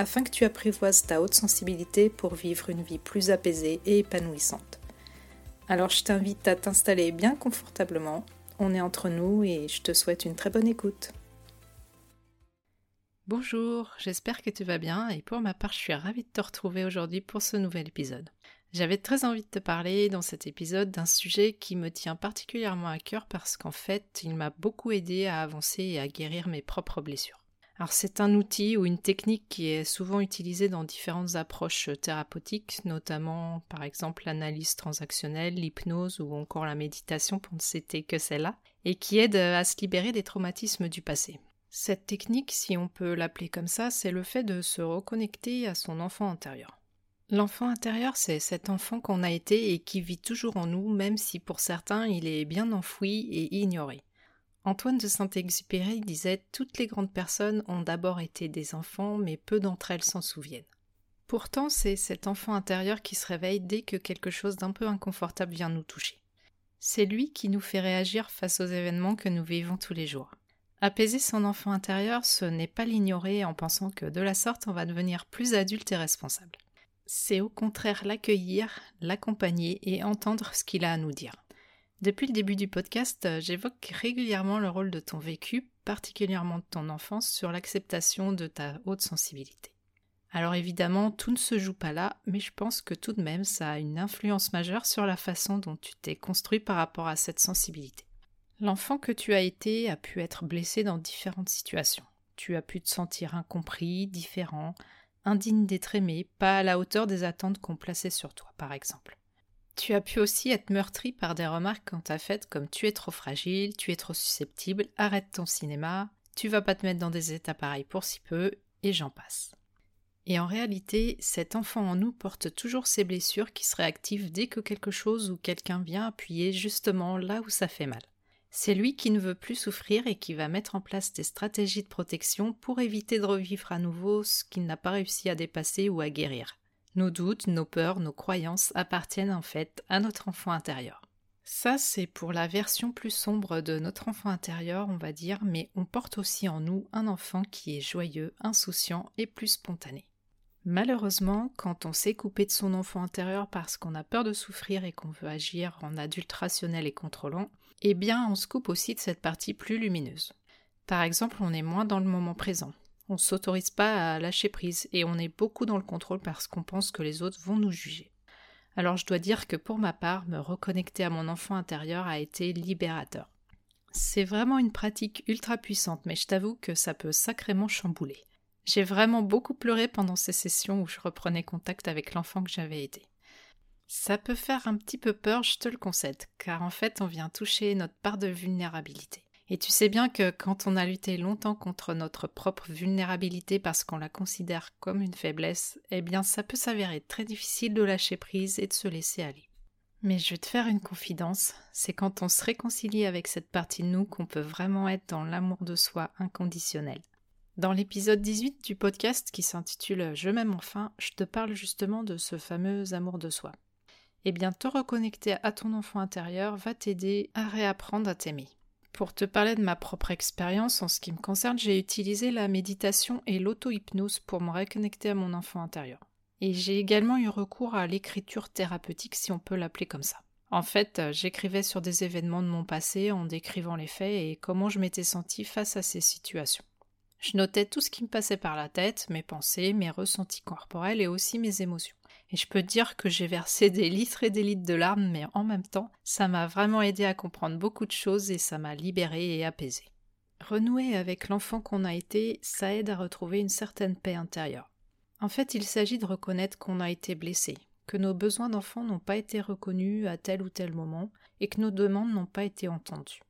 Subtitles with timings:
[0.00, 4.80] afin que tu apprivoises ta haute sensibilité pour vivre une vie plus apaisée et épanouissante.
[5.68, 8.24] Alors je t'invite à t'installer bien confortablement,
[8.58, 11.12] on est entre nous et je te souhaite une très bonne écoute.
[13.26, 16.40] Bonjour, j'espère que tu vas bien et pour ma part je suis ravie de te
[16.40, 18.30] retrouver aujourd'hui pour ce nouvel épisode.
[18.72, 22.88] J'avais très envie de te parler dans cet épisode d'un sujet qui me tient particulièrement
[22.88, 26.62] à cœur parce qu'en fait il m'a beaucoup aidé à avancer et à guérir mes
[26.62, 27.39] propres blessures.
[27.80, 32.84] Alors c'est un outil ou une technique qui est souvent utilisée dans différentes approches thérapeutiques,
[32.84, 38.54] notamment par exemple l'analyse transactionnelle, l'hypnose ou encore la méditation pour ne citer que celle-là,
[38.84, 41.40] et qui aide à se libérer des traumatismes du passé.
[41.70, 45.74] Cette technique, si on peut l'appeler comme ça, c'est le fait de se reconnecter à
[45.74, 46.78] son enfant intérieur.
[47.30, 51.16] L'enfant intérieur, c'est cet enfant qu'on a été et qui vit toujours en nous, même
[51.16, 54.02] si pour certains il est bien enfoui et ignoré.
[54.64, 59.58] Antoine de Saint-Exupéry disait Toutes les grandes personnes ont d'abord été des enfants, mais peu
[59.58, 60.64] d'entre elles s'en souviennent.
[61.26, 65.54] Pourtant, c'est cet enfant intérieur qui se réveille dès que quelque chose d'un peu inconfortable
[65.54, 66.20] vient nous toucher.
[66.78, 70.34] C'est lui qui nous fait réagir face aux événements que nous vivons tous les jours.
[70.82, 74.72] Apaiser son enfant intérieur, ce n'est pas l'ignorer en pensant que de la sorte on
[74.72, 76.58] va devenir plus adulte et responsable.
[77.06, 81.39] C'est au contraire l'accueillir, l'accompagner et entendre ce qu'il a à nous dire.
[82.02, 86.64] Depuis le début du podcast, euh, j'évoque régulièrement le rôle de ton vécu, particulièrement de
[86.70, 89.70] ton enfance, sur l'acceptation de ta haute sensibilité.
[90.32, 93.44] Alors évidemment, tout ne se joue pas là, mais je pense que tout de même
[93.44, 97.16] ça a une influence majeure sur la façon dont tu t'es construit par rapport à
[97.16, 98.04] cette sensibilité.
[98.60, 102.04] L'enfant que tu as été a pu être blessé dans différentes situations.
[102.34, 104.74] Tu as pu te sentir incompris, différent,
[105.26, 109.19] indigne d'être aimé, pas à la hauteur des attentes qu'on plaçait sur toi, par exemple.
[109.76, 112.92] Tu as pu aussi être meurtri par des remarques qu'on t'a faites comme tu es
[112.92, 117.10] trop fragile, tu es trop susceptible, arrête ton cinéma, tu vas pas te mettre dans
[117.10, 119.52] des états pareils pour si peu, et j'en passe.
[120.26, 124.46] Et en réalité, cet enfant en nous porte toujours ces blessures qui se réactivent dès
[124.46, 128.02] que quelque chose ou quelqu'un vient appuyer justement là où ça fait mal.
[128.50, 131.82] C'est lui qui ne veut plus souffrir et qui va mettre en place des stratégies
[131.82, 135.88] de protection pour éviter de revivre à nouveau ce qu'il n'a pas réussi à dépasser
[135.88, 136.59] ou à guérir.
[136.96, 141.02] Nos doutes, nos peurs, nos croyances appartiennent en fait à notre enfant intérieur.
[141.44, 145.70] Ça, c'est pour la version plus sombre de notre enfant intérieur, on va dire, mais
[145.74, 150.06] on porte aussi en nous un enfant qui est joyeux, insouciant et plus spontané.
[150.64, 154.84] Malheureusement, quand on s'est coupé de son enfant intérieur parce qu'on a peur de souffrir
[154.84, 157.50] et qu'on veut agir en adulte rationnel et contrôlant,
[157.82, 160.32] eh bien on se coupe aussi de cette partie plus lumineuse.
[160.86, 162.72] Par exemple, on est moins dans le moment présent.
[163.10, 166.46] On ne s'autorise pas à lâcher prise et on est beaucoup dans le contrôle parce
[166.46, 168.12] qu'on pense que les autres vont nous juger.
[168.76, 172.20] Alors je dois dire que pour ma part, me reconnecter à mon enfant intérieur a
[172.20, 173.28] été libérateur.
[173.90, 178.22] C'est vraiment une pratique ultra puissante, mais je t'avoue que ça peut sacrément chambouler.
[178.64, 182.84] J'ai vraiment beaucoup pleuré pendant ces sessions où je reprenais contact avec l'enfant que j'avais
[182.84, 183.08] été.
[183.88, 187.06] Ça peut faire un petit peu peur, je te le concède, car en fait on
[187.06, 189.24] vient toucher notre part de vulnérabilité.
[189.52, 193.82] Et tu sais bien que quand on a lutté longtemps contre notre propre vulnérabilité parce
[193.82, 198.16] qu'on la considère comme une faiblesse, eh bien ça peut s'avérer très difficile de lâcher
[198.16, 199.50] prise et de se laisser aller.
[200.02, 203.82] Mais je vais te faire une confidence, c'est quand on se réconcilie avec cette partie
[203.82, 207.00] de nous qu'on peut vraiment être dans l'amour de soi inconditionnel.
[207.56, 212.16] Dans l'épisode 18 du podcast qui s'intitule Je m'aime enfin, je te parle justement de
[212.16, 213.52] ce fameux amour de soi.
[214.24, 218.48] Eh bien, te reconnecter à ton enfant intérieur va t'aider à réapprendre à t'aimer.
[218.92, 222.48] Pour te parler de ma propre expérience en ce qui me concerne, j'ai utilisé la
[222.48, 226.00] méditation et l'auto-hypnose pour me reconnecter à mon enfant intérieur.
[226.40, 230.22] Et j'ai également eu recours à l'écriture thérapeutique, si on peut l'appeler comme ça.
[230.50, 234.36] En fait, euh, j'écrivais sur des événements de mon passé en décrivant les faits et
[234.36, 236.64] comment je m'étais sentie face à ces situations.
[237.18, 241.00] Je notais tout ce qui me passait par la tête, mes pensées, mes ressentis corporels
[241.00, 241.94] et aussi mes émotions.
[242.32, 245.24] Et je peux dire que j'ai versé des litres et des litres de larmes, mais
[245.34, 248.74] en même temps, ça m'a vraiment aidé à comprendre beaucoup de choses et ça m'a
[248.74, 249.82] libéré et apaisé.
[250.40, 254.70] Renouer avec l'enfant qu'on a été, ça aide à retrouver une certaine paix intérieure.
[255.20, 259.00] En fait, il s'agit de reconnaître qu'on a été blessé, que nos besoins d'enfant n'ont
[259.00, 261.10] pas été reconnus à tel ou tel moment,
[261.40, 263.20] et que nos demandes n'ont pas été entendues.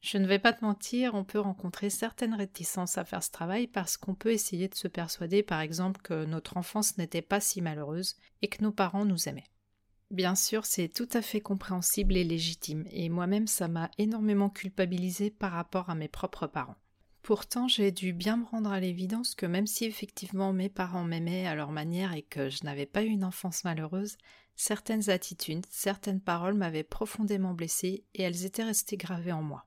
[0.00, 3.66] Je ne vais pas te mentir, on peut rencontrer certaines réticences à faire ce travail
[3.66, 7.60] parce qu'on peut essayer de se persuader par exemple que notre enfance n'était pas si
[7.60, 9.50] malheureuse et que nos parents nous aimaient.
[10.10, 15.30] Bien sûr, c'est tout à fait compréhensible et légitime, et moi-même ça m'a énormément culpabilisé
[15.30, 16.78] par rapport à mes propres parents.
[17.22, 21.46] Pourtant, j'ai dû bien me rendre à l'évidence que même si effectivement mes parents m'aimaient
[21.46, 24.16] à leur manière et que je n'avais pas eu une enfance malheureuse,
[24.56, 29.66] certaines attitudes, certaines paroles m'avaient profondément blessée et elles étaient restées gravées en moi.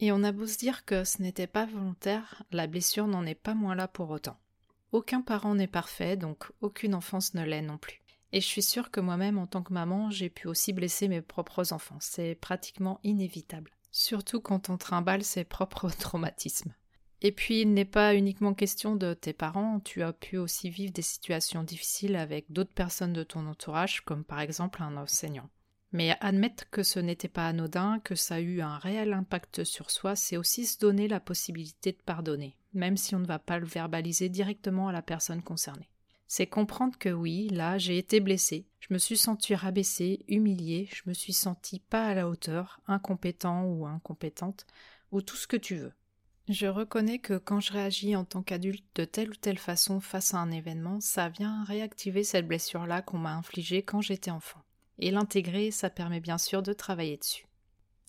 [0.00, 3.34] Et on a beau se dire que ce n'était pas volontaire, la blessure n'en est
[3.34, 4.38] pas moins là pour autant.
[4.92, 8.00] Aucun parent n'est parfait, donc aucune enfance ne l'est non plus.
[8.32, 11.20] Et je suis sûre que moi-même, en tant que maman, j'ai pu aussi blesser mes
[11.20, 11.98] propres enfants.
[12.00, 13.72] C'est pratiquement inévitable.
[13.92, 16.74] Surtout quand on trimballe ses propres traumatismes.
[17.22, 20.94] Et puis, il n'est pas uniquement question de tes parents, tu as pu aussi vivre
[20.94, 25.50] des situations difficiles avec d'autres personnes de ton entourage, comme par exemple un enseignant.
[25.92, 29.90] Mais admettre que ce n'était pas anodin, que ça a eu un réel impact sur
[29.90, 33.58] soi, c'est aussi se donner la possibilité de pardonner, même si on ne va pas
[33.58, 35.90] le verbaliser directement à la personne concernée.
[36.28, 41.02] C'est comprendre que oui, là, j'ai été blessée, je me suis sentie rabaissée, humiliée, je
[41.06, 44.64] me suis sentie pas à la hauteur, incompétent ou incompétente,
[45.10, 45.92] ou tout ce que tu veux.
[46.48, 50.34] Je reconnais que quand je réagis en tant qu'adulte de telle ou telle façon face
[50.34, 54.60] à un événement, ça vient réactiver cette blessure-là qu'on m'a infligée quand j'étais enfant.
[55.00, 57.46] Et l'intégrer, ça permet bien sûr de travailler dessus.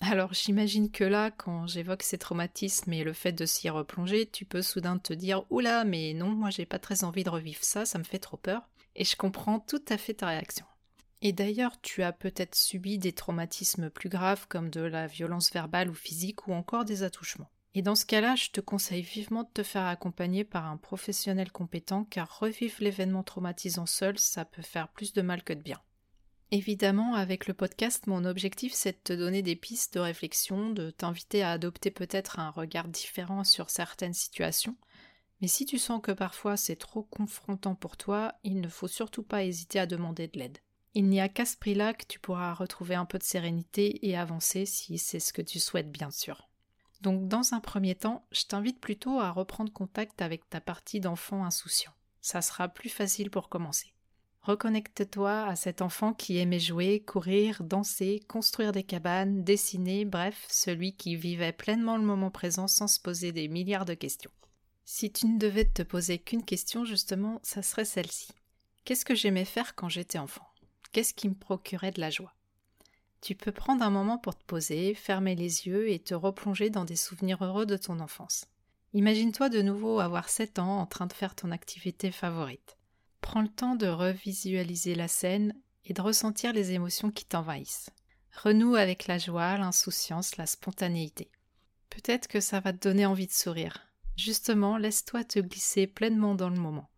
[0.01, 4.45] Alors j'imagine que là, quand j'évoque ces traumatismes et le fait de s'y replonger, tu
[4.45, 7.85] peux soudain te dire Oula, mais non, moi j'ai pas très envie de revivre ça,
[7.85, 8.67] ça me fait trop peur.
[8.95, 10.65] Et je comprends tout à fait ta réaction.
[11.21, 15.89] Et d'ailleurs, tu as peut-être subi des traumatismes plus graves comme de la violence verbale
[15.89, 17.51] ou physique ou encore des attouchements.
[17.75, 21.51] Et dans ce cas-là, je te conseille vivement de te faire accompagner par un professionnel
[21.51, 25.79] compétent car revivre l'événement traumatisant seul, ça peut faire plus de mal que de bien.
[26.53, 30.91] Évidemment, avec le podcast, mon objectif c'est de te donner des pistes de réflexion, de
[30.91, 34.75] t'inviter à adopter peut-être un regard différent sur certaines situations.
[35.39, 39.23] Mais si tu sens que parfois c'est trop confrontant pour toi, il ne faut surtout
[39.23, 40.57] pas hésiter à demander de l'aide.
[40.93, 44.17] Il n'y a qu'à ce prix-là que tu pourras retrouver un peu de sérénité et
[44.17, 46.49] avancer si c'est ce que tu souhaites bien sûr.
[46.99, 51.45] Donc dans un premier temps, je t'invite plutôt à reprendre contact avec ta partie d'enfant
[51.45, 51.93] insouciant.
[52.19, 53.93] Ça sera plus facile pour commencer.
[54.43, 60.95] Reconnecte-toi à cet enfant qui aimait jouer, courir, danser, construire des cabanes, dessiner, bref, celui
[60.95, 64.31] qui vivait pleinement le moment présent sans se poser des milliards de questions.
[64.83, 68.29] Si tu ne devais te poser qu'une question, justement, ça serait celle-ci.
[68.83, 70.47] Qu'est-ce que j'aimais faire quand j'étais enfant?
[70.91, 72.33] Qu'est-ce qui me procurait de la joie?
[73.21, 76.83] Tu peux prendre un moment pour te poser, fermer les yeux et te replonger dans
[76.83, 78.47] des souvenirs heureux de ton enfance.
[78.93, 82.75] Imagine-toi de nouveau avoir 7 ans en train de faire ton activité favorite.
[83.21, 85.53] Prends le temps de revisualiser la scène
[85.85, 87.89] et de ressentir les émotions qui t'envahissent.
[88.35, 91.29] Renoue avec la joie, l'insouciance, la spontanéité.
[91.89, 93.87] Peut-être que ça va te donner envie de sourire.
[94.17, 96.89] Justement, laisse-toi te glisser pleinement dans le moment.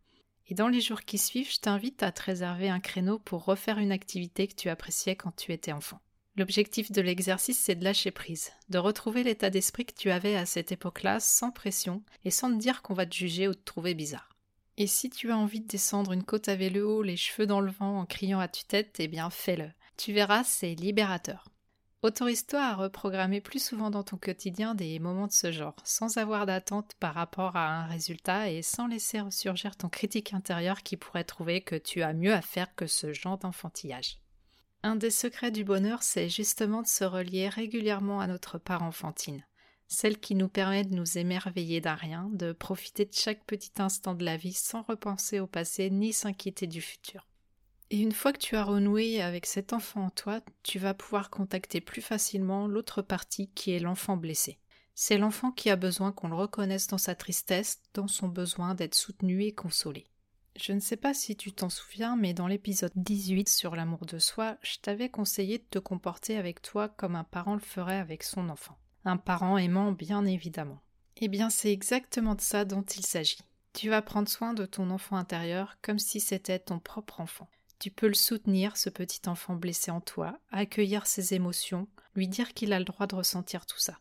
[0.48, 3.80] Et dans les jours qui suivent, je t'invite à te réserver un créneau pour refaire
[3.80, 6.02] une activité que tu appréciais quand tu étais enfant.
[6.36, 10.46] L'objectif de l'exercice, c'est de lâcher prise, de retrouver l'état d'esprit que tu avais à
[10.46, 13.94] cette époque-là sans pression et sans te dire qu'on va te juger ou te trouver
[13.94, 14.32] bizarre.
[14.78, 17.72] Et si tu as envie de descendre une côte à vélo, les cheveux dans le
[17.72, 19.72] vent en criant à tue-tête, eh bien fais-le.
[19.98, 21.47] Tu verras, c'est libérateur.
[22.02, 26.45] Autorise-toi à reprogrammer plus souvent dans ton quotidien des moments de ce genre, sans avoir
[26.45, 31.24] d'attente par rapport à un résultat et sans laisser ressurgir ton critique intérieur qui pourrait
[31.24, 34.19] trouver que tu as mieux à faire que ce genre d'enfantillage.
[34.81, 39.45] Un des secrets du bonheur, c'est justement de se relier régulièrement à notre part enfantine,
[39.87, 44.13] celle qui nous permet de nous émerveiller d'un rien, de profiter de chaque petit instant
[44.16, 47.28] de la vie sans repenser au passé ni s'inquiéter du futur.
[47.90, 51.30] Et une fois que tu as renoué avec cet enfant en toi, tu vas pouvoir
[51.30, 54.57] contacter plus facilement l'autre partie qui est l'enfant blessé.
[54.95, 58.95] C'est l'enfant qui a besoin qu'on le reconnaisse dans sa tristesse, dans son besoin d'être
[58.95, 60.06] soutenu et consolé.
[60.56, 64.19] Je ne sais pas si tu t'en souviens, mais dans l'épisode 18 sur l'amour de
[64.19, 68.21] soi, je t'avais conseillé de te comporter avec toi comme un parent le ferait avec
[68.23, 68.78] son enfant.
[69.06, 70.81] Un parent aimant, bien évidemment.
[71.18, 73.40] Eh bien, c'est exactement de ça dont il s'agit.
[73.74, 77.50] Tu vas prendre soin de ton enfant intérieur comme si c'était ton propre enfant.
[77.80, 82.54] Tu peux le soutenir, ce petit enfant blessé en toi, accueillir ses émotions, lui dire
[82.54, 84.00] qu'il a le droit de ressentir tout ça.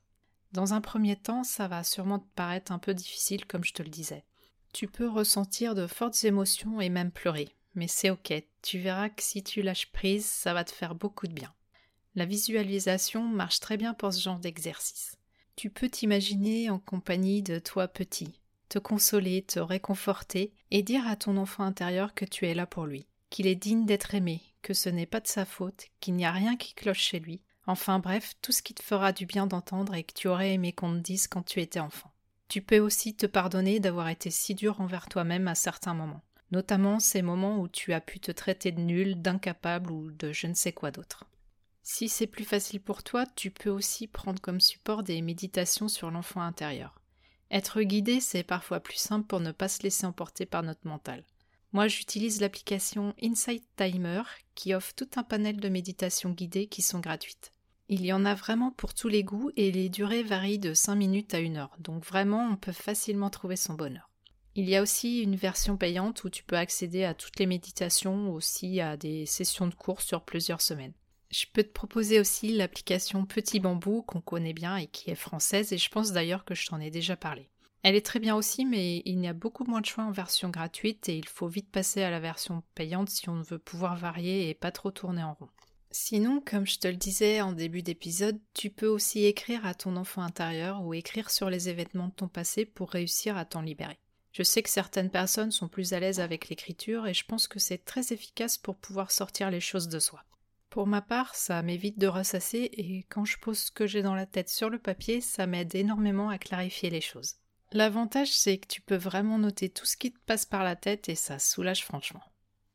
[0.53, 3.83] Dans un premier temps, ça va sûrement te paraître un peu difficile, comme je te
[3.83, 4.25] le disais.
[4.73, 9.23] Tu peux ressentir de fortes émotions et même pleurer, mais c'est ok, tu verras que
[9.23, 11.53] si tu lâches prise, ça va te faire beaucoup de bien.
[12.15, 15.17] La visualisation marche très bien pour ce genre d'exercice.
[15.57, 18.39] Tu peux t'imaginer en compagnie de toi petit,
[18.69, 22.85] te consoler, te réconforter et dire à ton enfant intérieur que tu es là pour
[22.85, 26.27] lui, qu'il est digne d'être aimé, que ce n'est pas de sa faute, qu'il n'y
[26.27, 29.47] a rien qui cloche chez lui, enfin bref, tout ce qui te fera du bien
[29.47, 32.13] d'entendre et que tu aurais aimé qu'on te dise quand tu étais enfant.
[32.49, 36.23] Tu peux aussi te pardonner d'avoir été si dur envers toi-même à certains moments.
[36.51, 40.47] notamment ces moments où tu as pu te traiter de nul, d'incapable ou de je
[40.47, 41.25] ne sais quoi d'autre.
[41.83, 46.11] Si c'est plus facile pour toi, tu peux aussi prendre comme support des méditations sur
[46.11, 47.01] l'enfant intérieur.
[47.51, 51.25] Être guidé, c'est parfois plus simple pour ne pas se laisser emporter par notre mental.
[51.73, 54.23] Moi, j'utilise l'application Insight Timer
[54.55, 57.53] qui offre tout un panel de méditations guidées qui sont gratuites.
[57.89, 60.95] Il y en a vraiment pour tous les goûts et les durées varient de 5
[60.95, 64.09] minutes à 1 heure, donc vraiment on peut facilement trouver son bonheur.
[64.55, 68.33] Il y a aussi une version payante où tu peux accéder à toutes les méditations,
[68.33, 70.93] aussi à des sessions de cours sur plusieurs semaines.
[71.33, 75.73] Je peux te proposer aussi l'application Petit Bambou qu'on connaît bien et qui est française
[75.73, 77.49] et je pense d'ailleurs que je t'en ai déjà parlé.
[77.83, 80.51] Elle est très bien aussi mais il y a beaucoup moins de choix en version
[80.51, 84.51] gratuite et il faut vite passer à la version payante si on veut pouvoir varier
[84.51, 85.49] et pas trop tourner en rond.
[85.91, 89.97] Sinon, comme je te le disais en début d'épisode, tu peux aussi écrire à ton
[89.97, 93.99] enfant intérieur ou écrire sur les événements de ton passé pour réussir à t'en libérer.
[94.33, 97.59] Je sais que certaines personnes sont plus à l'aise avec l'écriture et je pense que
[97.59, 100.23] c'est très efficace pour pouvoir sortir les choses de soi.
[100.73, 104.15] Pour ma part, ça m'évite de ressasser et quand je pose ce que j'ai dans
[104.15, 107.35] la tête sur le papier, ça m'aide énormément à clarifier les choses.
[107.73, 111.11] L'avantage, c'est que tu peux vraiment noter tout ce qui te passe par la tête
[111.11, 112.23] et ça soulage franchement.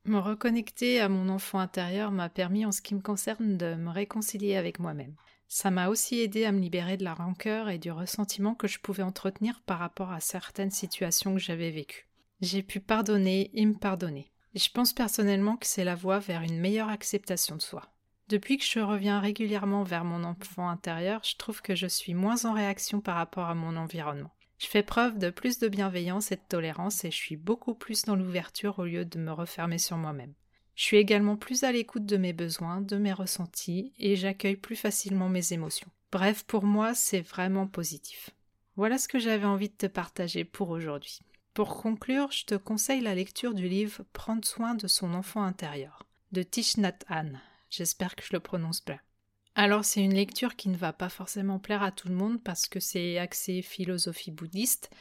[0.05, 3.89] Me reconnecter à mon enfant intérieur m'a permis en ce qui me concerne de me
[3.89, 5.15] réconcilier avec moi-même.
[5.47, 8.77] Ça m'a aussi aidé à me libérer de la rancœur et du ressentiment que je
[8.77, 12.07] pouvais entretenir par rapport à certaines situations que j'avais vécues.
[12.41, 14.31] J'ai pu pardonner et me pardonner.
[14.57, 17.83] Et je pense personnellement que c'est la voie vers une meilleure acceptation de soi.
[18.27, 22.43] Depuis que je reviens régulièrement vers mon enfant intérieur, je trouve que je suis moins
[22.45, 24.33] en réaction par rapport à mon environnement.
[24.57, 28.05] Je fais preuve de plus de bienveillance et de tolérance et je suis beaucoup plus
[28.05, 30.33] dans l'ouverture au lieu de me refermer sur moi-même.
[30.73, 34.75] Je suis également plus à l'écoute de mes besoins, de mes ressentis et j'accueille plus
[34.75, 35.91] facilement mes émotions.
[36.11, 38.31] Bref, pour moi, c'est vraiment positif.
[38.75, 41.19] Voilà ce que j'avais envie de te partager pour aujourd'hui.
[41.57, 46.03] Pour conclure, je te conseille la lecture du livre Prendre soin de son enfant intérieur
[46.31, 47.41] de Thich Nhat Hanh.
[47.71, 48.99] J'espère que je le prononce bien.
[49.55, 52.67] Alors c'est une lecture qui ne va pas forcément plaire à tout le monde parce
[52.67, 54.91] que c'est axé philosophie bouddhiste,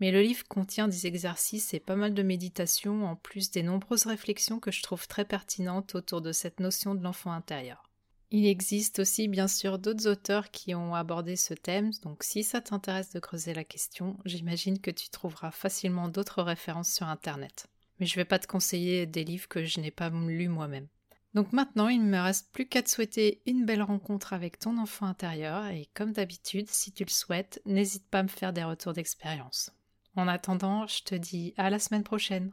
[0.00, 4.06] mais le livre contient des exercices et pas mal de méditations en plus des nombreuses
[4.06, 7.87] réflexions que je trouve très pertinentes autour de cette notion de l'enfant intérieur.
[8.30, 12.60] Il existe aussi bien sûr d'autres auteurs qui ont abordé ce thème, donc si ça
[12.60, 17.68] t'intéresse de creuser la question, j'imagine que tu trouveras facilement d'autres références sur Internet.
[17.98, 20.88] Mais je ne vais pas te conseiller des livres que je n'ai pas lus moi-même.
[21.34, 24.76] Donc maintenant, il ne me reste plus qu'à te souhaiter une belle rencontre avec ton
[24.76, 28.64] enfant intérieur et comme d'habitude, si tu le souhaites, n'hésite pas à me faire des
[28.64, 29.70] retours d'expérience.
[30.16, 32.52] En attendant, je te dis à la semaine prochaine.